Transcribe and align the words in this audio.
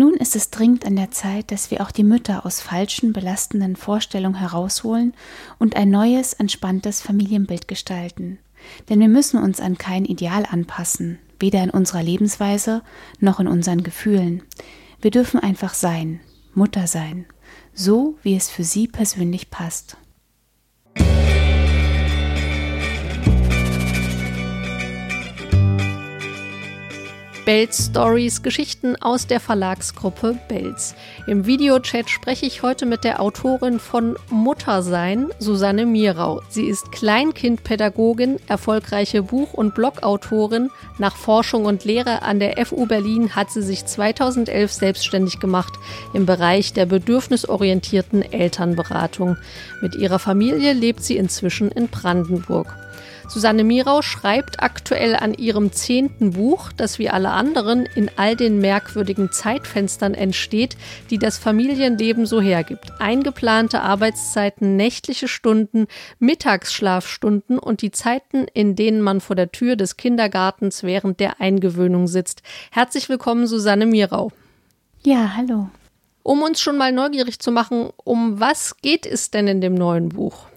Nun 0.00 0.14
ist 0.14 0.34
es 0.34 0.48
dringend 0.48 0.86
an 0.86 0.96
der 0.96 1.10
Zeit, 1.10 1.52
dass 1.52 1.70
wir 1.70 1.82
auch 1.82 1.90
die 1.90 2.04
Mütter 2.04 2.46
aus 2.46 2.62
falschen, 2.62 3.12
belastenden 3.12 3.76
Vorstellungen 3.76 4.38
herausholen 4.38 5.12
und 5.58 5.76
ein 5.76 5.90
neues, 5.90 6.32
entspanntes 6.32 7.02
Familienbild 7.02 7.68
gestalten. 7.68 8.38
Denn 8.88 8.98
wir 8.98 9.10
müssen 9.10 9.38
uns 9.38 9.60
an 9.60 9.76
kein 9.76 10.06
Ideal 10.06 10.46
anpassen, 10.50 11.18
weder 11.38 11.62
in 11.62 11.68
unserer 11.68 12.02
Lebensweise 12.02 12.80
noch 13.18 13.40
in 13.40 13.46
unseren 13.46 13.82
Gefühlen. 13.82 14.42
Wir 15.02 15.10
dürfen 15.10 15.38
einfach 15.38 15.74
sein, 15.74 16.20
Mutter 16.54 16.86
sein, 16.86 17.26
so 17.74 18.16
wie 18.22 18.36
es 18.36 18.48
für 18.48 18.64
sie 18.64 18.88
persönlich 18.88 19.50
passt. 19.50 19.98
Bells 27.50 27.86
Stories, 27.86 28.44
Geschichten 28.44 28.94
aus 29.02 29.26
der 29.26 29.40
Verlagsgruppe 29.40 30.38
Bells. 30.46 30.94
Im 31.26 31.46
Videochat 31.46 32.08
spreche 32.08 32.46
ich 32.46 32.62
heute 32.62 32.86
mit 32.86 33.02
der 33.02 33.20
Autorin 33.20 33.80
von 33.80 34.16
Muttersein, 34.30 35.30
Susanne 35.40 35.84
Mirau. 35.84 36.42
Sie 36.48 36.66
ist 36.66 36.92
Kleinkindpädagogin, 36.92 38.36
erfolgreiche 38.46 39.24
Buch- 39.24 39.52
und 39.52 39.74
Blogautorin. 39.74 40.70
Nach 40.98 41.16
Forschung 41.16 41.64
und 41.64 41.84
Lehre 41.84 42.22
an 42.22 42.38
der 42.38 42.64
FU 42.64 42.86
Berlin 42.86 43.34
hat 43.34 43.50
sie 43.50 43.62
sich 43.62 43.84
2011 43.84 44.72
selbstständig 44.72 45.40
gemacht 45.40 45.72
im 46.14 46.26
Bereich 46.26 46.72
der 46.72 46.86
bedürfnisorientierten 46.86 48.22
Elternberatung. 48.30 49.36
Mit 49.82 49.96
ihrer 49.96 50.20
Familie 50.20 50.72
lebt 50.72 51.02
sie 51.02 51.16
inzwischen 51.16 51.72
in 51.72 51.88
Brandenburg. 51.88 52.76
Susanne 53.30 53.62
Mirau 53.62 54.02
schreibt 54.02 54.60
aktuell 54.60 55.14
an 55.14 55.34
ihrem 55.34 55.70
zehnten 55.70 56.32
Buch, 56.32 56.72
das 56.76 56.98
wie 56.98 57.10
alle 57.10 57.30
anderen 57.30 57.86
in 57.86 58.10
all 58.16 58.34
den 58.34 58.58
merkwürdigen 58.58 59.30
Zeitfenstern 59.30 60.14
entsteht, 60.14 60.76
die 61.10 61.18
das 61.18 61.38
Familienleben 61.38 62.26
so 62.26 62.40
hergibt. 62.40 62.90
Eingeplante 62.98 63.82
Arbeitszeiten, 63.82 64.74
nächtliche 64.74 65.28
Stunden, 65.28 65.86
Mittagsschlafstunden 66.18 67.60
und 67.60 67.82
die 67.82 67.92
Zeiten, 67.92 68.48
in 68.52 68.74
denen 68.74 69.00
man 69.00 69.20
vor 69.20 69.36
der 69.36 69.52
Tür 69.52 69.76
des 69.76 69.96
Kindergartens 69.96 70.82
während 70.82 71.20
der 71.20 71.40
Eingewöhnung 71.40 72.08
sitzt. 72.08 72.42
Herzlich 72.72 73.08
willkommen, 73.08 73.46
Susanne 73.46 73.86
Mirau. 73.86 74.32
Ja, 75.04 75.36
hallo. 75.36 75.70
Um 76.24 76.42
uns 76.42 76.60
schon 76.60 76.76
mal 76.76 76.90
neugierig 76.90 77.38
zu 77.38 77.52
machen, 77.52 77.90
um 78.02 78.40
was 78.40 78.76
geht 78.78 79.06
es 79.06 79.30
denn 79.30 79.46
in 79.46 79.60
dem 79.60 79.74
neuen 79.74 80.08
Buch? 80.08 80.49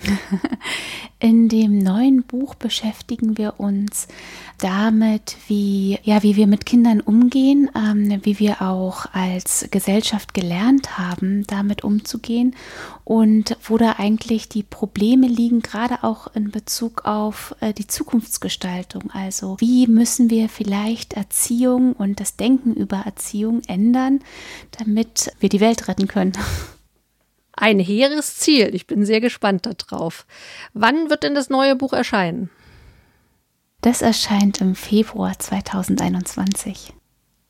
In 1.18 1.48
dem 1.48 1.78
neuen 1.78 2.22
Buch 2.22 2.54
beschäftigen 2.54 3.38
wir 3.38 3.58
uns 3.58 4.08
damit, 4.58 5.36
wie, 5.48 5.98
ja, 6.02 6.22
wie 6.22 6.36
wir 6.36 6.46
mit 6.46 6.66
Kindern 6.66 7.00
umgehen, 7.00 7.70
ähm, 7.74 8.20
wie 8.22 8.38
wir 8.38 8.62
auch 8.62 9.06
als 9.12 9.66
Gesellschaft 9.70 10.34
gelernt 10.34 10.98
haben, 10.98 11.44
damit 11.46 11.82
umzugehen 11.82 12.54
und 13.04 13.56
wo 13.64 13.78
da 13.78 13.96
eigentlich 13.98 14.48
die 14.48 14.62
Probleme 14.62 15.26
liegen, 15.26 15.60
gerade 15.60 16.04
auch 16.04 16.34
in 16.34 16.50
Bezug 16.50 17.04
auf 17.04 17.54
äh, 17.60 17.72
die 17.72 17.86
Zukunftsgestaltung. 17.86 19.10
Also 19.12 19.56
wie 19.60 19.86
müssen 19.86 20.30
wir 20.30 20.48
vielleicht 20.48 21.14
Erziehung 21.14 21.94
und 21.94 22.20
das 22.20 22.36
Denken 22.36 22.74
über 22.74 22.98
Erziehung 22.98 23.62
ändern, 23.66 24.20
damit 24.78 25.32
wir 25.40 25.48
die 25.48 25.60
Welt 25.60 25.88
retten 25.88 26.06
können. 26.06 26.32
Ein 27.56 27.78
hehres 27.78 28.36
Ziel. 28.36 28.74
Ich 28.74 28.86
bin 28.86 29.04
sehr 29.04 29.20
gespannt 29.20 29.66
darauf. 29.66 30.26
Wann 30.72 31.10
wird 31.10 31.22
denn 31.22 31.34
das 31.34 31.50
neue 31.50 31.76
Buch 31.76 31.92
erscheinen? 31.92 32.50
Das 33.80 34.02
erscheint 34.02 34.60
im 34.60 34.74
Februar 34.74 35.38
2021. 35.38 36.94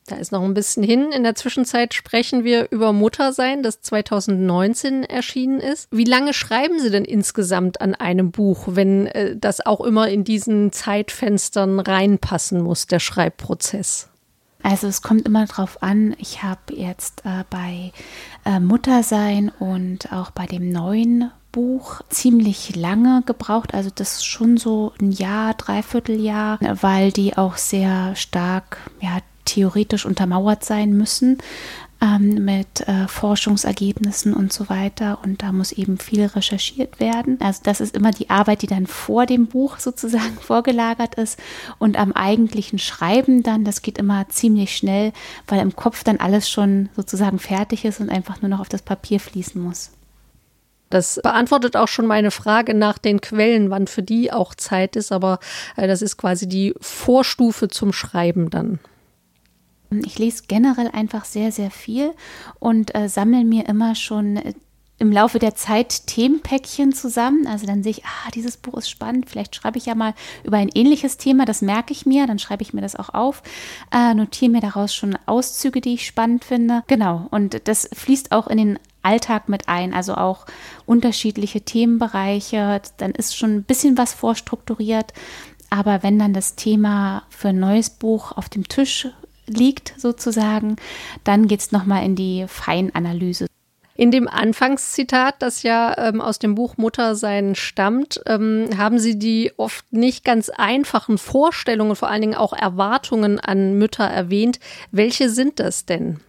Da 0.07 0.17
ist 0.17 0.31
noch 0.31 0.43
ein 0.43 0.53
bisschen 0.53 0.83
hin. 0.83 1.11
In 1.11 1.23
der 1.23 1.33
Zwischenzeit 1.33 1.95
sprechen 1.95 2.43
wir 2.43 2.67
über 2.71 2.93
Muttersein, 2.93 3.63
das 3.63 3.81
2019 3.81 5.03
erschienen 5.03 5.59
ist. 5.59 5.87
Wie 5.91 6.03
lange 6.03 6.33
schreiben 6.33 6.79
Sie 6.79 6.91
denn 6.91 7.05
insgesamt 7.05 7.81
an 7.81 7.95
einem 7.95 8.31
Buch, 8.31 8.65
wenn 8.67 9.07
äh, 9.07 9.35
das 9.35 9.65
auch 9.65 9.81
immer 9.81 10.09
in 10.09 10.23
diesen 10.23 10.71
Zeitfenstern 10.71 11.79
reinpassen 11.79 12.61
muss, 12.61 12.85
der 12.85 12.99
Schreibprozess? 12.99 14.09
Also 14.65 14.87
es 14.87 15.03
kommt 15.03 15.27
immer 15.27 15.45
darauf 15.45 15.83
an, 15.83 16.15
ich 16.17 16.41
habe 16.41 16.73
jetzt 16.73 17.23
äh, 17.23 17.43
bei 17.51 17.91
äh, 18.45 18.59
Muttersein 18.59 19.49
und 19.59 20.11
auch 20.11 20.31
bei 20.31 20.47
dem 20.47 20.71
neuen 20.71 21.29
Buch 21.51 22.01
ziemlich 22.09 22.75
lange 22.75 23.21
gebraucht, 23.27 23.75
also 23.75 23.91
das 23.93 24.15
ist 24.15 24.25
schon 24.25 24.57
so 24.57 24.91
ein 24.99 25.11
Jahr, 25.11 25.53
dreiviertel 25.53 26.19
Jahr, 26.19 26.57
weil 26.81 27.11
die 27.11 27.37
auch 27.37 27.57
sehr 27.57 28.15
stark 28.15 28.77
ja, 29.01 29.19
theoretisch 29.45 30.03
untermauert 30.03 30.65
sein 30.65 30.93
müssen 30.97 31.37
ähm, 32.05 32.45
mit 32.45 32.87
äh, 32.87 33.07
Forschungsergebnissen 33.07 34.33
und 34.33 34.53
so 34.53 34.69
weiter. 34.69 35.19
Und 35.23 35.41
da 35.41 35.51
muss 35.51 35.71
eben 35.71 35.97
viel 35.97 36.25
recherchiert 36.25 36.99
werden. 36.99 37.37
Also 37.41 37.61
das 37.63 37.81
ist 37.81 37.95
immer 37.95 38.11
die 38.11 38.29
Arbeit, 38.29 38.61
die 38.61 38.67
dann 38.67 38.85
vor 38.85 39.25
dem 39.25 39.47
Buch 39.47 39.79
sozusagen 39.79 40.37
vorgelagert 40.41 41.15
ist. 41.15 41.39
Und 41.79 41.97
am 41.97 42.11
eigentlichen 42.11 42.79
Schreiben 42.79 43.43
dann, 43.43 43.63
das 43.63 43.81
geht 43.81 43.97
immer 43.97 44.27
ziemlich 44.29 44.75
schnell, 44.77 45.13
weil 45.47 45.61
im 45.61 45.75
Kopf 45.75 46.03
dann 46.03 46.17
alles 46.17 46.49
schon 46.49 46.89
sozusagen 46.95 47.39
fertig 47.39 47.85
ist 47.85 47.99
und 47.99 48.09
einfach 48.09 48.41
nur 48.41 48.49
noch 48.49 48.59
auf 48.59 48.69
das 48.69 48.81
Papier 48.81 49.19
fließen 49.19 49.61
muss. 49.61 49.91
Das 50.91 51.19
beantwortet 51.21 51.75
auch 51.75 51.87
schon 51.87 52.05
meine 52.05 52.29
Frage 52.29 52.75
nach 52.75 52.99
den 52.99 53.19
Quellen, 53.19 53.71
wann 53.71 53.87
für 53.87 54.03
die 54.03 54.31
auch 54.31 54.53
Zeit 54.53 54.95
ist, 54.95 55.11
aber 55.11 55.39
äh, 55.75 55.87
das 55.87 56.03
ist 56.03 56.17
quasi 56.17 56.47
die 56.47 56.75
Vorstufe 56.79 57.67
zum 57.67 57.91
Schreiben 57.91 58.51
dann. 58.51 58.79
Ich 60.05 60.19
lese 60.19 60.43
generell 60.47 60.89
einfach 60.89 61.25
sehr, 61.25 61.51
sehr 61.51 61.71
viel 61.71 62.13
und 62.59 62.95
äh, 62.95 63.09
sammle 63.09 63.43
mir 63.43 63.67
immer 63.67 63.95
schon 63.95 64.37
äh, 64.37 64.53
im 64.97 65.11
Laufe 65.11 65.39
der 65.39 65.55
Zeit 65.55 66.07
Themenpäckchen 66.07 66.93
zusammen. 66.93 67.47
Also 67.47 67.65
dann 67.65 67.83
sehe 67.83 67.91
ich, 67.91 68.05
ah, 68.05 68.31
dieses 68.33 68.55
Buch 68.55 68.75
ist 68.75 68.89
spannend. 68.89 69.29
Vielleicht 69.29 69.55
schreibe 69.55 69.77
ich 69.77 69.87
ja 69.87 69.95
mal 69.95 70.13
über 70.43 70.57
ein 70.57 70.69
ähnliches 70.73 71.17
Thema. 71.17 71.45
Das 71.45 71.61
merke 71.61 71.91
ich 71.91 72.05
mir. 72.05 72.27
Dann 72.27 72.39
schreibe 72.39 72.63
ich 72.63 72.73
mir 72.73 72.81
das 72.81 72.95
auch 72.95 73.09
auf. 73.09 73.43
Äh, 73.91 74.13
notiere 74.13 74.51
mir 74.51 74.61
daraus 74.61 74.95
schon 74.95 75.17
Auszüge, 75.25 75.81
die 75.81 75.95
ich 75.95 76.05
spannend 76.05 76.45
finde. 76.45 76.83
Genau. 76.87 77.27
Und 77.31 77.67
das 77.67 77.89
fließt 77.91 78.31
auch 78.31 78.47
in 78.47 78.57
den 78.57 78.79
Alltag 79.01 79.49
mit 79.49 79.67
ein. 79.67 79.93
Also 79.93 80.15
auch 80.15 80.45
unterschiedliche 80.85 81.61
Themenbereiche. 81.61 82.81
Dann 82.95 83.11
ist 83.11 83.35
schon 83.35 83.57
ein 83.57 83.63
bisschen 83.63 83.97
was 83.97 84.13
vorstrukturiert. 84.13 85.13
Aber 85.69 86.03
wenn 86.03 86.17
dann 86.17 86.33
das 86.33 86.55
Thema 86.55 87.23
für 87.29 87.49
ein 87.49 87.59
neues 87.59 87.89
Buch 87.89 88.31
auf 88.31 88.47
dem 88.47 88.65
Tisch 88.69 89.09
liegt 89.47 89.93
sozusagen, 89.97 90.75
dann 91.23 91.47
geht 91.47 91.59
es 91.59 91.71
nochmal 91.71 92.05
in 92.05 92.15
die 92.15 92.45
Feinanalyse. 92.47 93.47
In 93.97 94.11
dem 94.11 94.27
Anfangszitat, 94.27 95.35
das 95.39 95.63
ja 95.63 95.97
ähm, 95.97 96.19
aus 96.19 96.37
dem 96.37 96.55
Buch 96.55 96.75
Muttersein 96.75 97.55
stammt, 97.55 98.21
ähm, 98.25 98.69
haben 98.77 98.99
Sie 98.99 99.17
die 99.17 99.53
oft 99.55 99.85
nicht 99.93 100.25
ganz 100.25 100.49
einfachen 100.49 101.17
Vorstellungen, 101.17 101.95
vor 101.95 102.09
allen 102.09 102.21
Dingen 102.21 102.35
auch 102.35 102.51
Erwartungen 102.51 103.39
an 103.39 103.77
Mütter 103.77 104.03
erwähnt. 104.03 104.59
Welche 104.91 105.29
sind 105.29 105.61
das 105.61 105.85
denn? 105.85 106.19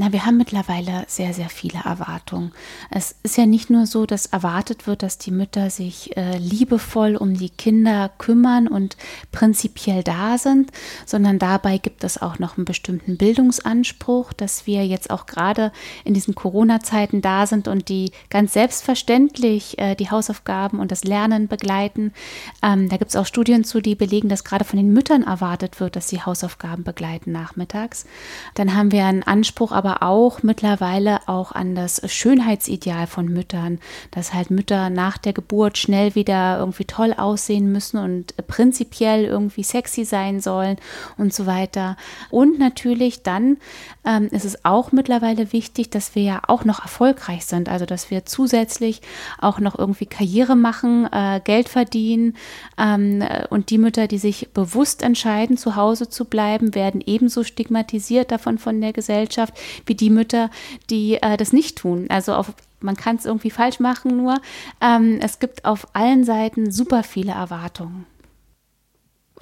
Na, 0.00 0.14
wir 0.14 0.24
haben 0.24 0.38
mittlerweile 0.38 1.04
sehr, 1.08 1.34
sehr 1.34 1.50
viele 1.50 1.80
Erwartungen. 1.84 2.52
Es 2.90 3.16
ist 3.22 3.36
ja 3.36 3.44
nicht 3.44 3.68
nur 3.68 3.84
so, 3.84 4.06
dass 4.06 4.24
erwartet 4.24 4.86
wird, 4.86 5.02
dass 5.02 5.18
die 5.18 5.30
Mütter 5.30 5.68
sich 5.68 6.16
äh, 6.16 6.38
liebevoll 6.38 7.16
um 7.16 7.34
die 7.36 7.50
Kinder 7.50 8.10
kümmern 8.16 8.66
und 8.66 8.96
prinzipiell 9.30 10.02
da 10.02 10.38
sind, 10.38 10.70
sondern 11.04 11.38
dabei 11.38 11.76
gibt 11.76 12.02
es 12.02 12.22
auch 12.22 12.38
noch 12.38 12.56
einen 12.56 12.64
bestimmten 12.64 13.18
Bildungsanspruch, 13.18 14.32
dass 14.32 14.66
wir 14.66 14.86
jetzt 14.86 15.10
auch 15.10 15.26
gerade 15.26 15.70
in 16.06 16.14
diesen 16.14 16.34
Corona-Zeiten 16.34 17.20
da 17.20 17.46
sind 17.46 17.68
und 17.68 17.90
die 17.90 18.12
ganz 18.30 18.54
selbstverständlich 18.54 19.78
äh, 19.78 19.96
die 19.96 20.10
Hausaufgaben 20.10 20.78
und 20.78 20.92
das 20.92 21.04
Lernen 21.04 21.46
begleiten. 21.46 22.14
Ähm, 22.62 22.88
da 22.88 22.96
gibt 22.96 23.10
es 23.10 23.16
auch 23.16 23.26
Studien 23.26 23.64
zu, 23.64 23.82
die 23.82 23.96
belegen, 23.96 24.30
dass 24.30 24.44
gerade 24.44 24.64
von 24.64 24.78
den 24.78 24.94
Müttern 24.94 25.24
erwartet 25.24 25.78
wird, 25.78 25.94
dass 25.94 26.08
sie 26.08 26.22
Hausaufgaben 26.22 26.84
begleiten 26.84 27.32
nachmittags. 27.32 28.06
Dann 28.54 28.74
haben 28.74 28.92
wir 28.92 29.04
einen 29.04 29.24
Anspruch 29.24 29.72
aber 29.72 29.89
aber 29.90 30.06
auch 30.06 30.42
mittlerweile 30.42 31.20
auch 31.26 31.52
an 31.52 31.74
das 31.74 32.00
Schönheitsideal 32.06 33.06
von 33.06 33.26
Müttern, 33.26 33.78
dass 34.10 34.34
halt 34.34 34.50
Mütter 34.50 34.90
nach 34.90 35.18
der 35.18 35.32
Geburt 35.32 35.78
schnell 35.78 36.14
wieder 36.14 36.58
irgendwie 36.58 36.84
toll 36.84 37.14
aussehen 37.16 37.72
müssen 37.72 37.98
und 37.98 38.36
prinzipiell 38.46 39.24
irgendwie 39.24 39.62
sexy 39.62 40.04
sein 40.04 40.40
sollen 40.40 40.76
und 41.16 41.32
so 41.32 41.46
weiter. 41.46 41.96
Und 42.30 42.58
natürlich 42.58 43.22
dann 43.22 43.56
ähm, 44.04 44.28
ist 44.30 44.44
es 44.44 44.64
auch 44.64 44.92
mittlerweile 44.92 45.52
wichtig, 45.52 45.90
dass 45.90 46.14
wir 46.14 46.22
ja 46.22 46.42
auch 46.46 46.64
noch 46.64 46.82
erfolgreich 46.82 47.44
sind, 47.46 47.68
also 47.68 47.86
dass 47.86 48.10
wir 48.10 48.24
zusätzlich 48.24 49.02
auch 49.38 49.58
noch 49.58 49.78
irgendwie 49.78 50.06
Karriere 50.06 50.56
machen, 50.56 51.08
äh, 51.12 51.40
Geld 51.42 51.68
verdienen. 51.68 52.36
Ähm, 52.78 53.24
und 53.50 53.70
die 53.70 53.78
Mütter, 53.78 54.06
die 54.06 54.18
sich 54.18 54.50
bewusst 54.54 55.02
entscheiden, 55.02 55.56
zu 55.56 55.76
Hause 55.76 56.08
zu 56.08 56.24
bleiben, 56.24 56.74
werden 56.74 57.02
ebenso 57.04 57.44
stigmatisiert 57.44 58.30
davon 58.30 58.58
von 58.58 58.80
der 58.80 58.92
Gesellschaft 58.92 59.54
wie 59.86 59.94
die 59.94 60.10
Mütter, 60.10 60.50
die 60.90 61.14
äh, 61.14 61.36
das 61.36 61.52
nicht 61.52 61.78
tun. 61.78 62.06
Also 62.08 62.34
auf, 62.34 62.52
man 62.80 62.96
kann 62.96 63.16
es 63.16 63.26
irgendwie 63.26 63.50
falsch 63.50 63.80
machen, 63.80 64.16
nur 64.16 64.40
ähm, 64.80 65.18
es 65.22 65.38
gibt 65.38 65.64
auf 65.64 65.88
allen 65.94 66.24
Seiten 66.24 66.70
super 66.70 67.02
viele 67.02 67.32
Erwartungen. 67.32 68.06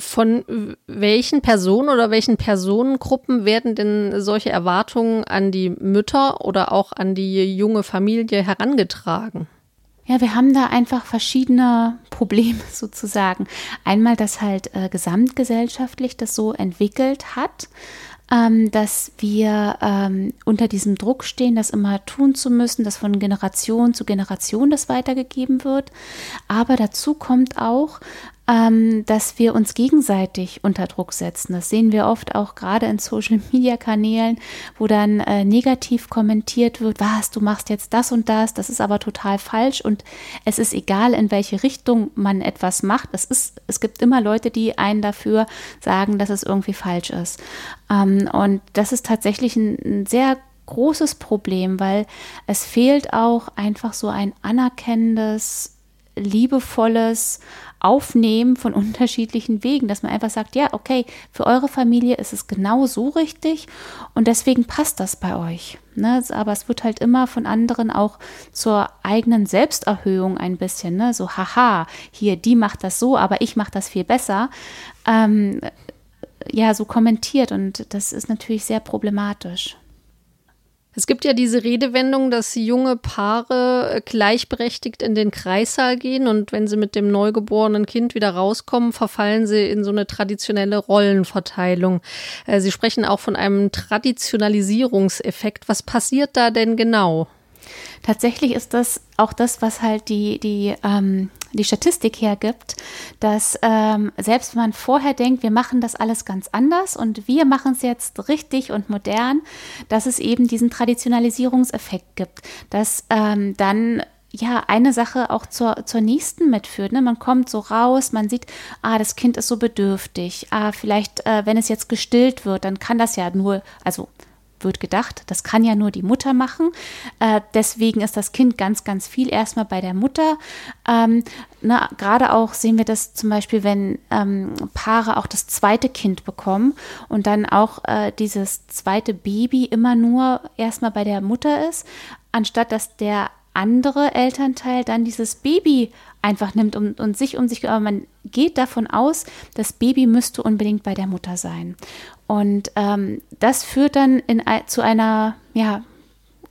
Von 0.01 0.77
welchen 0.87 1.41
Personen 1.41 1.89
oder 1.89 2.13
welchen 2.13 2.37
Personengruppen 2.37 3.45
werden 3.45 3.75
denn 3.75 4.21
solche 4.21 4.51
Erwartungen 4.51 5.25
an 5.25 5.51
die 5.51 5.71
Mütter 5.71 6.45
oder 6.45 6.71
auch 6.71 6.93
an 6.93 7.17
die 7.17 7.57
junge 7.57 7.83
Familie 7.83 8.45
herangetragen? 8.45 9.49
Ja, 10.09 10.23
wir 10.23 10.35
haben 10.35 10.55
da 10.55 10.69
einfach 10.69 11.05
verschiedene 11.05 11.99
Probleme 12.09 12.61
sozusagen. 12.73 13.47
Einmal, 13.85 14.17
dass 14.17 14.41
halt 14.41 14.75
äh, 14.75 14.89
gesamtgesellschaftlich 14.89 16.17
das 16.17 16.35
so 16.35 16.55
entwickelt 16.55 17.37
hat, 17.37 17.69
ähm, 18.31 18.71
dass 18.71 19.13
wir 19.19 19.79
ähm, 19.81 20.35
unter 20.45 20.69
diesem 20.69 20.97
Druck 20.97 21.25
stehen, 21.25 21.57
das 21.57 21.71
immer 21.71 22.05
tun 22.05 22.35
zu 22.35 22.51
müssen, 22.51 22.85
dass 22.85 22.97
von 22.97 23.19
Generation 23.19 23.95
zu 23.95 24.05
Generation 24.05 24.71
das 24.71 24.89
weitergegeben 24.89 25.65
wird. 25.65 25.91
Aber 26.47 26.77
dazu 26.77 27.15
kommt 27.15 27.59
auch, 27.59 28.01
ähm, 28.49 29.05
dass 29.05 29.39
wir 29.39 29.55
uns 29.55 29.75
gegenseitig 29.75 30.61
unter 30.65 30.87
Druck 30.87 31.13
setzen. 31.13 31.53
Das 31.53 31.69
sehen 31.69 31.93
wir 31.93 32.07
oft 32.07 32.35
auch 32.35 32.55
gerade 32.55 32.87
in 32.87 32.99
Social-Media-Kanälen, 32.99 34.39
wo 34.79 34.87
dann 34.87 35.21
äh, 35.21 35.45
negativ 35.45 36.09
kommentiert 36.09 36.81
wird, 36.81 37.01
was, 37.01 37.31
du 37.31 37.41
machst 37.41 37.69
jetzt 37.69 37.93
das 37.93 38.11
und 38.11 38.29
das, 38.29 38.55
das 38.55 38.71
ist 38.71 38.81
aber 38.81 38.99
total 38.99 39.39
falsch 39.39 39.83
und 39.83 40.03
es 40.47 40.59
ist 40.59 40.73
egal, 40.73 41.13
in 41.13 41.31
welche 41.31 41.63
Richtung 41.63 42.11
man 42.15 42.41
etwas 42.41 42.83
macht. 42.83 43.11
Es, 43.13 43.27
ist, 43.27 43.61
es 43.67 43.81
gibt 43.81 44.01
immer 44.01 44.21
Leute, 44.23 44.51
die 44.51 44.79
einen 44.79 45.03
dafür 45.03 45.47
sagen, 45.81 46.19
dass 46.19 46.31
es 46.31 46.43
irgendwie 46.43 46.73
falsch 46.73 47.11
ist. 47.11 47.41
Ähm, 47.91 48.29
und 48.33 48.63
das 48.73 48.93
ist 48.93 49.05
tatsächlich 49.05 49.57
ein, 49.57 49.77
ein 49.85 50.07
sehr 50.07 50.39
großes 50.69 51.17
Problem, 51.17 51.81
weil 51.81 52.07
es 52.47 52.65
fehlt 52.65 53.13
auch 53.13 53.49
einfach 53.57 53.95
so 53.95 54.09
ein 54.09 54.33
anerkennendes, 54.43 55.78
liebevolles, 56.19 57.41
Aufnehmen 57.81 58.57
von 58.57 58.75
unterschiedlichen 58.75 59.63
Wegen, 59.63 59.87
dass 59.87 60.03
man 60.03 60.11
einfach 60.11 60.31
sagt, 60.31 60.57
ja, 60.57 60.69
okay, 60.73 61.05
für 61.31 61.47
eure 61.47 61.69
Familie 61.69 62.17
ist 62.17 62.33
es 62.33 62.49
genau 62.49 62.87
so 62.87 63.09
richtig 63.11 63.69
und 64.15 64.27
deswegen 64.27 64.65
passt 64.65 64.99
das 64.99 65.17
bei 65.17 65.37
euch. 65.37 65.79
Ne? 65.95 66.23
Aber 66.31 66.53
es 66.53 66.69
wird 66.69 66.83
halt 66.83 66.99
immer 66.99 67.27
von 67.27 67.47
anderen 67.47 67.91
auch 67.91 68.19
zur 68.53 68.89
eigenen 69.03 69.47
Selbsterhöhung 69.47 70.39
ein 70.39 70.57
bisschen, 70.57 70.97
ne? 70.97 71.15
so, 71.15 71.31
haha, 71.31 71.87
hier, 72.11 72.37
die 72.37 72.57
macht 72.57 72.83
das 72.83 72.99
so, 72.99 73.17
aber 73.17 73.41
ich 73.43 73.55
mache 73.55 73.71
das 73.71 73.89
viel 73.89 74.05
besser. 74.05 74.51
Ähm, 75.07 75.61
ja, 76.51 76.75
so 76.75 76.85
kommentiert 76.85 77.53
und 77.53 77.93
das 77.95 78.13
ist 78.13 78.29
natürlich 78.29 78.65
sehr 78.65 78.81
problematisch. 78.81 79.77
Es 80.95 81.07
gibt 81.07 81.25
ja 81.25 81.33
diese 81.33 81.63
Redewendung, 81.63 82.31
dass 82.31 82.55
junge 82.55 82.97
Paare 82.97 83.95
äh, 83.95 84.01
gleichberechtigt 84.01 85.03
in 85.03 85.15
den 85.15 85.31
Kreissaal 85.31 85.97
gehen 85.97 86.27
und 86.27 86.51
wenn 86.51 86.67
sie 86.67 86.77
mit 86.77 86.95
dem 86.95 87.11
neugeborenen 87.11 87.87
Kind 87.87 88.15
wieder 88.15 88.31
rauskommen, 88.31 88.93
verfallen 88.93 89.47
sie 89.47 89.69
in 89.69 89.85
so 89.85 89.91
eine 89.91 90.07
traditionelle 90.07 90.79
Rollenverteilung. 90.79 92.01
Äh, 92.47 92.61
sie 92.61 92.73
sprechen 92.73 93.05
auch 93.05 93.21
von 93.21 93.37
einem 93.37 93.71
Traditionalisierungseffekt. 93.71 95.69
Was 95.69 95.83
passiert 95.83 96.31
da 96.33 96.51
denn 96.51 96.77
genau? 96.77 97.29
Tatsächlich 98.03 98.55
ist 98.55 98.75
das 98.75 99.03
auch 99.17 99.33
das, 99.33 99.61
was 99.63 99.83
halt 99.83 100.09
die, 100.09 100.39
die 100.41 100.75
ähm, 100.83 101.31
die 101.53 101.65
Statistik 101.65 102.21
hergibt, 102.21 102.77
dass 103.21 103.59
ähm, 103.63 104.13
selbst 104.17 104.55
wenn 104.55 104.63
man 104.63 104.73
vorher 104.73 105.15
denkt, 105.15 105.43
wir 105.43 105.51
machen 105.51 105.81
das 105.81 105.95
alles 105.95 106.25
ganz 106.25 106.49
anders 106.53 106.97
und 106.97 107.27
wir 107.27 107.45
machen 107.45 107.73
es 107.73 107.83
jetzt 107.83 108.29
richtig 108.29 108.71
und 108.73 108.91
modern, 108.91 109.41
dass 109.89 110.07
es 110.07 110.19
eben 110.19 110.47
diesen 110.47 110.71
Traditionalisierungseffekt 110.71 112.17
gibt, 112.17 112.43
dass 112.71 113.05
ähm, 113.11 113.57
dann 113.57 114.03
ja, 114.31 114.65
eine 114.67 114.93
Sache 114.93 115.31
auch 115.31 115.47
zur, 115.47 115.87
zur 115.87 116.01
nächsten 116.01 116.51
mitführt. 116.51 116.93
Ne? 116.93 117.01
Man 117.01 117.19
kommt 117.19 117.49
so 117.49 117.61
raus, 117.61 118.13
man 118.13 118.29
sieht, 118.29 118.47
ah, 118.83 118.99
das 118.99 119.17
Kind 119.17 119.37
ist 119.37 119.49
so 119.49 119.57
bedürftig. 119.57 120.49
Ah, 120.51 120.73
vielleicht, 120.73 121.25
äh, 121.27 121.47
wenn 121.47 121.57
es 121.57 121.69
jetzt 121.69 121.89
gestillt 121.89 122.45
wird, 122.45 122.65
dann 122.65 122.79
kann 122.79 122.99
das 122.99 123.17
ja 123.17 123.31
nur, 123.31 123.63
also 123.85 124.09
wird 124.65 124.81
gedacht, 124.81 125.23
das 125.27 125.43
kann 125.43 125.65
ja 125.65 125.75
nur 125.75 125.91
die 125.91 126.03
Mutter 126.03 126.35
machen. 126.35 126.71
Äh, 127.21 127.41
deswegen 127.55 128.01
ist 128.01 128.17
das 128.17 128.33
Kind 128.33 128.59
ganz, 128.59 128.85
ganz 128.85 129.07
viel 129.07 129.33
erstmal 129.33 129.65
bei 129.65 129.81
der 129.81 129.95
Mutter. 129.95 130.39
Ähm, 130.89 131.25
na, 131.61 131.89
Gerade 131.97 132.33
auch 132.33 132.55
sehen 132.55 132.79
wir 132.79 132.85
das 132.85 133.15
zum 133.15 133.31
Beispiel, 133.31 133.65
wenn 133.65 133.99
ähm, 134.11 134.55
Paare 134.75 135.17
auch 135.17 135.27
das 135.27 135.47
zweite 135.47 135.89
Kind 135.89 136.25
bekommen 136.25 136.75
und 137.09 137.27
dann 137.27 137.47
auch 137.47 137.85
äh, 137.85 138.13
dieses 138.19 138.67
zweite 138.69 139.15
Baby 139.15 139.65
immer 139.65 139.95
nur 139.95 140.41
erstmal 140.57 140.91
bei 140.91 141.05
der 141.05 141.21
Mutter 141.21 141.69
ist, 141.69 141.87
anstatt 142.33 142.73
dass 142.73 142.97
der 142.97 143.31
andere 143.59 144.15
Elternteil 144.15 144.85
dann 144.85 145.05
dieses 145.05 145.35
Baby 145.35 145.91
einfach 146.23 146.55
nimmt 146.55 146.77
und, 146.77 147.01
und 147.01 147.19
sich 147.19 147.37
um 147.37 147.49
sich, 147.49 147.69
aber 147.69 147.81
man 147.81 148.07
geht 148.25 148.57
davon 148.57 148.87
aus, 148.87 149.25
das 149.55 149.73
Baby 149.73 150.07
müsste 150.07 150.43
unbedingt 150.43 150.85
bei 150.85 150.95
der 150.95 151.09
Mutter 151.09 151.37
sein. 151.37 151.77
Und 152.29 152.71
ähm, 152.77 153.21
das 153.41 153.65
führt 153.65 153.97
dann 153.97 154.21
in, 154.21 154.43
zu 154.67 154.81
einer, 154.81 155.37
ja, 155.55 155.83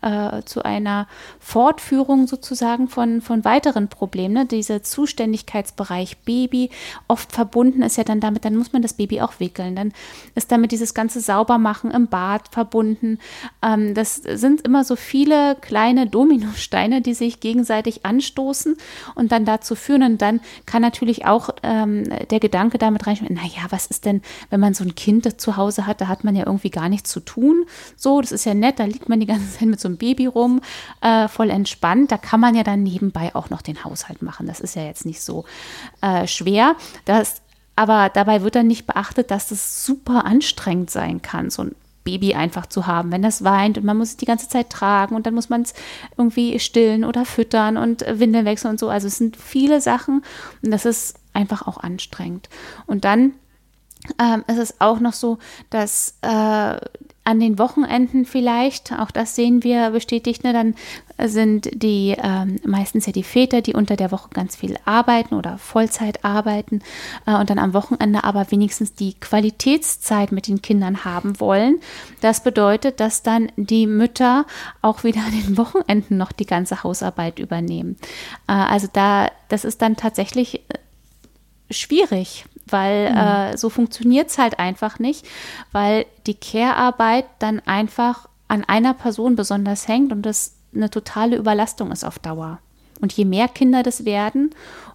äh, 0.01 0.44
zu 0.44 0.63
einer 0.63 1.07
Fortführung 1.39 2.27
sozusagen 2.27 2.88
von, 2.88 3.21
von 3.21 3.44
weiteren 3.45 3.88
Problemen. 3.88 4.33
Ne? 4.33 4.45
Dieser 4.45 4.83
Zuständigkeitsbereich 4.83 6.17
Baby, 6.19 6.69
oft 7.07 7.31
verbunden 7.31 7.81
ist 7.81 7.97
ja 7.97 8.03
dann 8.03 8.19
damit, 8.19 8.45
dann 8.45 8.55
muss 8.55 8.73
man 8.73 8.81
das 8.81 8.94
Baby 8.94 9.21
auch 9.21 9.39
wickeln. 9.39 9.75
Dann 9.75 9.94
ist 10.35 10.51
damit 10.51 10.71
dieses 10.71 10.94
ganze 10.94 11.19
Saubermachen 11.19 11.91
im 11.91 12.07
Bad 12.07 12.49
verbunden. 12.49 13.19
Ähm, 13.61 13.94
das 13.94 14.15
sind 14.15 14.61
immer 14.61 14.83
so 14.83 14.95
viele 14.95 15.55
kleine 15.61 16.07
Dominosteine, 16.07 17.01
die 17.01 17.13
sich 17.13 17.39
gegenseitig 17.39 18.05
anstoßen 18.05 18.77
und 19.15 19.31
dann 19.31 19.45
dazu 19.45 19.75
führen. 19.75 20.03
Und 20.03 20.21
dann 20.21 20.41
kann 20.65 20.81
natürlich 20.81 21.25
auch 21.25 21.49
ähm, 21.63 22.03
der 22.29 22.39
Gedanke 22.39 22.77
damit 22.77 23.07
reinschreiben, 23.07 23.35
naja, 23.35 23.67
was 23.69 23.88
ist 23.88 24.05
denn, 24.05 24.21
wenn 24.49 24.59
man 24.59 24.73
so 24.73 24.83
ein 24.83 24.95
Kind 24.95 25.39
zu 25.41 25.57
Hause 25.57 25.88
hat, 25.88 26.01
da 26.01 26.07
hat 26.07 26.23
man 26.23 26.35
ja 26.35 26.45
irgendwie 26.45 26.69
gar 26.69 26.89
nichts 26.89 27.09
zu 27.11 27.19
tun. 27.19 27.65
So, 27.95 28.21
das 28.21 28.31
ist 28.31 28.45
ja 28.45 28.53
nett, 28.53 28.79
da 28.79 28.85
liegt 28.85 29.09
man 29.09 29.19
die 29.19 29.25
ganze 29.25 29.51
Zeit 29.57 29.67
mit 29.67 29.79
so 29.79 29.87
einem 29.88 29.98
Baby 29.98 30.28
rum, 30.28 30.62
äh, 31.01 31.28
voll 31.28 31.50
entspannt. 31.50 32.12
Da 32.12 32.18
kann 32.18 32.39
man 32.39 32.56
ja 32.56 32.63
dann 32.63 32.84
nebenbei 32.84 33.34
auch 33.36 33.50
noch 33.50 33.62
den 33.62 33.84
Haushalt 33.84 34.22
machen. 34.22 34.48
Das 34.48 34.60
ist 34.60 34.75
ja 34.75 34.84
jetzt 34.84 35.06
nicht 35.06 35.22
so 35.22 35.45
äh, 36.01 36.28
schwer. 36.28 36.75
Das, 37.06 37.42
aber 37.75 38.10
dabei 38.10 38.42
wird 38.42 38.56
dann 38.56 38.68
nicht 38.68 38.88
beachtet, 38.88 39.31
dass 39.31 39.50
das 39.50 39.86
super 39.86 40.25
anstrengend 40.25 40.89
sein 40.89 41.22
kann, 41.22 41.50
so 41.50 41.63
ein 41.63 41.75
Baby 42.07 42.36
einfach 42.36 42.68
zu 42.68 42.88
haben, 42.88 43.12
wenn 43.12 43.22
das 43.22 43.44
weint 43.44 43.78
und 43.78 43.84
man 43.84 43.98
muss 43.98 44.12
es 44.12 44.18
die 44.18 44.25
ganze 44.25 44.48
Zeit 44.48 44.69
tragen 44.69 45.13
und 45.13 45.25
dann 45.25 45.34
muss 45.34 45.50
man 45.50 45.63
es 45.63 45.74
irgendwie 46.18 46.57
stillen 46.57 47.04
oder 47.04 47.25
füttern 47.25 47.75
und 47.75 48.00
Windeln 48.07 48.45
wechseln 48.45 48.72
und 48.72 48.80
so. 48.80 48.88
Also 48.88 49.07
es 49.07 49.18
sind 49.18 49.36
viele 49.36 49.81
Sachen 49.81 50.24
und 50.63 50.72
das 50.72 50.86
ist 50.86 51.18
einfach 51.33 51.68
auch 51.68 51.78
anstrengend. 51.78 52.48
Und 52.86 53.04
dann 53.04 53.33
ähm, 54.22 54.45
ist 54.48 54.57
es 54.57 54.80
auch 54.80 55.01
noch 55.01 55.12
so, 55.12 55.38
dass 55.69 56.18
äh, 56.22 56.78
an 57.27 57.41
den 57.41 57.59
Wochenenden 57.59 58.24
vielleicht, 58.24 58.94
auch 58.94 59.11
das 59.11 59.35
sehen 59.35 59.61
wir 59.61 59.90
bestätigt, 59.90 60.45
ne, 60.45 60.54
dann 60.54 60.75
sind 61.25 61.69
die 61.73 62.16
ähm, 62.18 62.56
meistens 62.66 63.06
ja 63.06 63.11
die 63.11 63.23
Väter, 63.23 63.61
die 63.61 63.73
unter 63.73 63.97
der 63.97 64.13
Woche 64.13 64.30
ganz 64.31 64.56
viel 64.56 64.78
arbeiten 64.85 65.35
oder 65.35 65.57
Vollzeit 65.57 66.23
arbeiten 66.23 66.81
äh, 67.25 67.35
und 67.35 67.49
dann 67.49 67.59
am 67.59 67.73
Wochenende 67.73 68.23
aber 68.23 68.49
wenigstens 68.49 68.94
die 68.94 69.13
Qualitätszeit 69.16 70.31
mit 70.31 70.47
den 70.47 70.61
Kindern 70.61 71.04
haben 71.04 71.42
wollen. 71.42 71.81
Das 72.21 72.44
bedeutet, 72.44 73.02
dass 73.02 73.23
dann 73.23 73.52
die 73.57 73.87
Mütter 73.87 74.45
auch 74.81 75.04
wieder 75.04 75.19
an 75.19 75.31
den 75.31 75.57
Wochenenden 75.57 76.16
noch 76.16 76.31
die 76.31 76.45
ganze 76.45 76.81
Hausarbeit 76.83 77.40
übernehmen. 77.40 77.97
Äh, 78.47 78.54
also 78.54 78.87
da, 78.92 79.30
das 79.49 79.66
ist 79.66 79.81
dann 79.81 79.97
tatsächlich 79.97 80.61
äh, 80.69 81.73
schwierig, 81.73 82.45
weil 82.69 83.12
mhm. 83.12 83.18
äh, 83.18 83.57
so 83.57 83.69
funktioniert 83.69 84.30
es 84.30 84.38
halt 84.38 84.59
einfach 84.59 85.00
nicht, 85.00 85.26
weil 85.71 86.06
die 86.26 86.36
Care-Arbeit 86.36 87.26
dann 87.40 87.62
einfach 87.66 88.28
an 88.47 88.64
einer 88.64 88.94
Person 88.94 89.36
besonders 89.36 89.88
hängt 89.88 90.12
und 90.12 90.24
das 90.24 90.54
eine 90.74 90.90
totale 90.90 91.36
Überlastung 91.36 91.92
ist 91.92 92.04
auf 92.04 92.19
Dauer. 92.19 92.59
Und 93.00 93.14
je 93.14 93.26
mehr 93.26 93.47
Kinder 93.47 93.83
das 93.83 94.06
werden, 94.06 94.52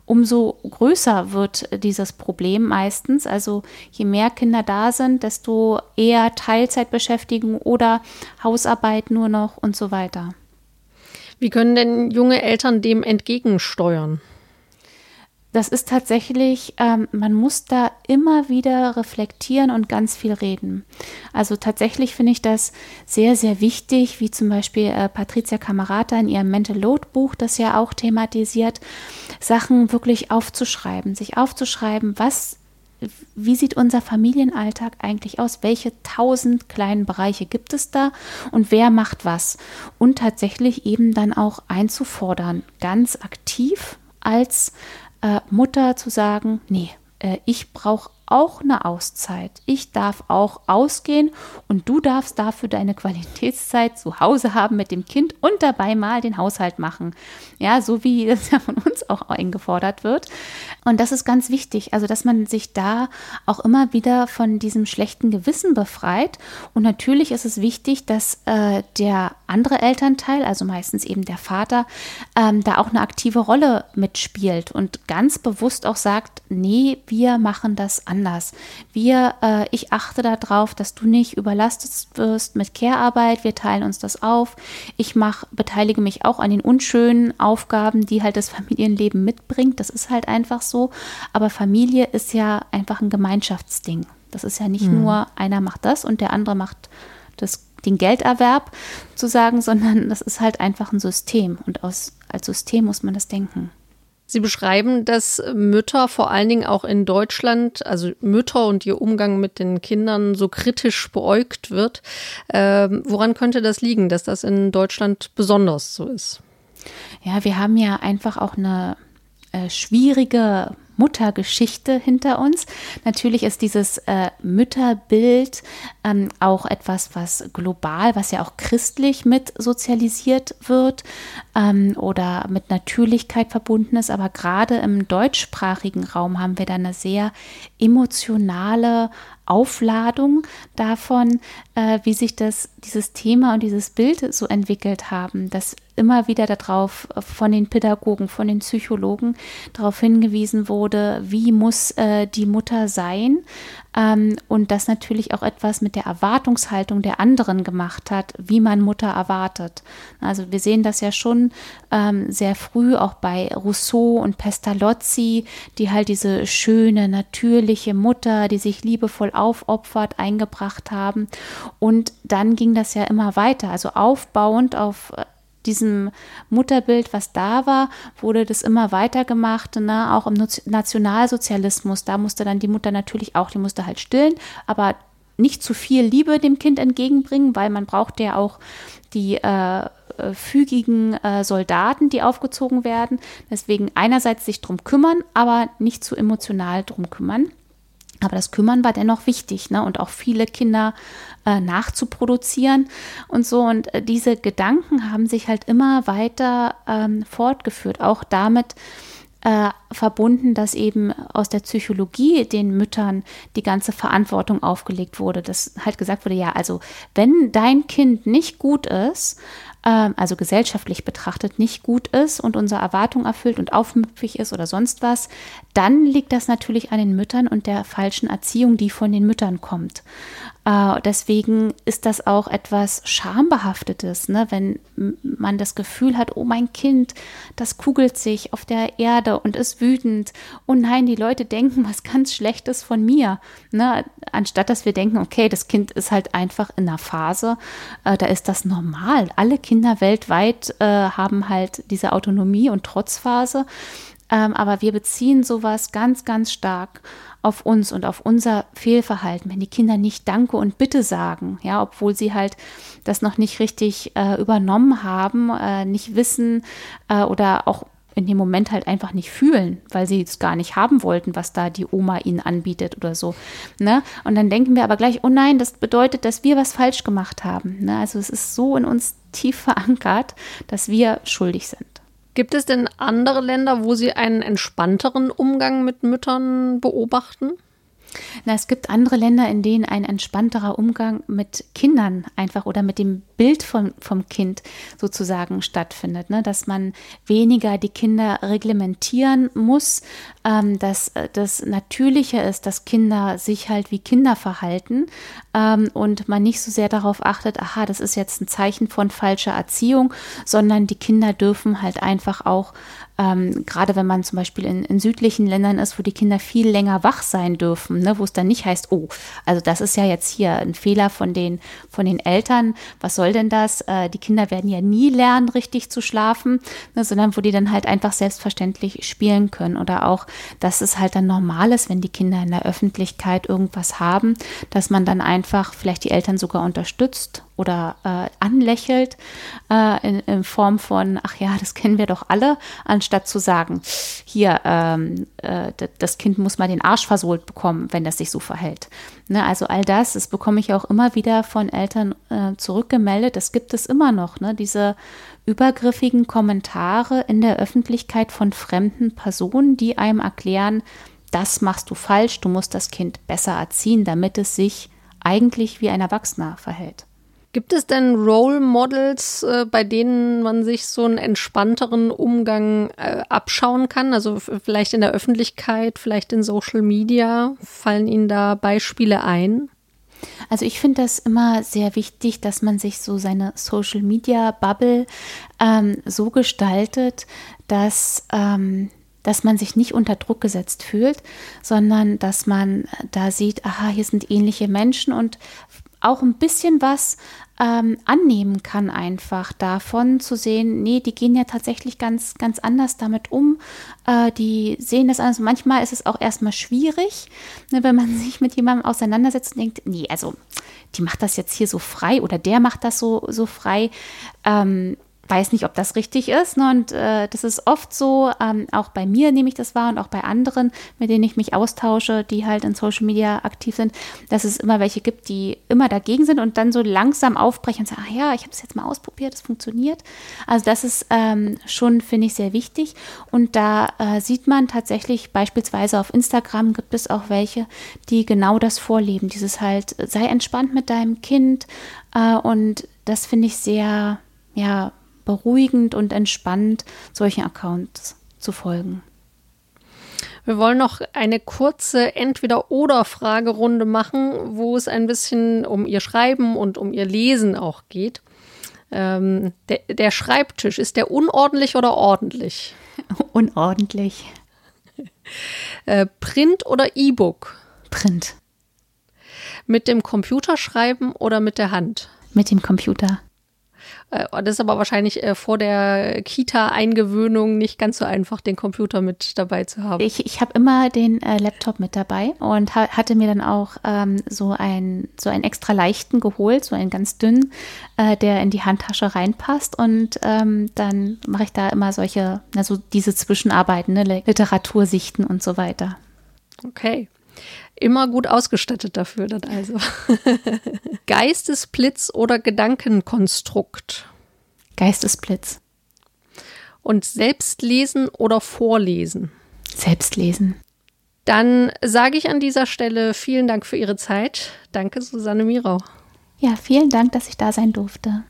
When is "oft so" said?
417.67-418.31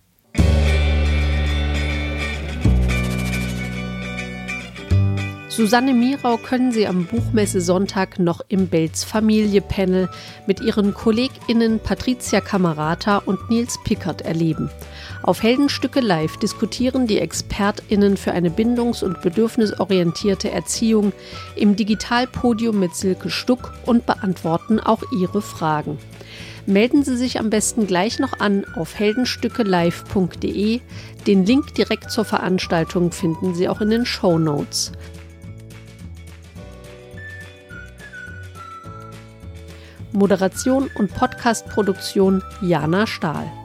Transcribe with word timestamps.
Susanne 5.55 5.93
Mirau 5.93 6.38
können 6.38 6.73
Sie 6.73 6.87
am 6.87 7.05
Buchmesse 7.05 7.61
Sonntag 7.61 8.19
noch 8.19 8.41
im 8.49 8.69
Belz 8.69 9.05
Familie 9.05 9.61
Panel 9.61 10.09
mit 10.47 10.62
ihren 10.62 10.95
KollegInnen 10.95 11.79
Patricia 11.79 12.41
Kamerata 12.41 13.19
und 13.19 13.51
Nils 13.51 13.79
Pickert 13.85 14.23
erleben. 14.23 14.71
Auf 15.23 15.43
Heldenstücke 15.43 16.01
Live 16.01 16.38
diskutieren 16.38 17.07
die 17.07 17.19
ExpertInnen 17.19 18.17
für 18.17 18.33
eine 18.33 18.49
bindungs- 18.49 19.05
und 19.05 19.21
bedürfnisorientierte 19.21 20.51
Erziehung 20.51 21.12
im 21.55 21.77
Digitalpodium 21.77 22.81
mit 22.81 22.95
Silke 22.95 23.29
Stuck 23.29 23.75
und 23.85 24.07
beantworten 24.07 24.81
auch 24.81 25.03
ihre 25.12 25.43
Fragen. 25.43 25.99
Melden 26.65 27.05
Sie 27.05 27.19
sich 27.19 27.38
am 27.38 27.51
besten 27.51 27.87
gleich 27.87 28.19
noch 28.19 28.41
an 28.41 28.65
auf 28.75 28.99
heldenstückelive.de. 28.99 30.81
Den 31.27 31.45
Link 31.45 31.75
direkt 31.75 32.11
zur 32.11 32.25
Veranstaltung 32.25 33.12
finden 33.12 33.55
Sie 33.55 33.69
auch 33.69 33.83
in 33.83 33.91
den 33.91 34.07
Show 34.07 34.38
Notes. 34.38 34.93
Moderation 40.12 40.90
und 40.94 41.14
Podcastproduktion 41.14 42.42
Jana 42.61 43.07
Stahl. 43.07 43.62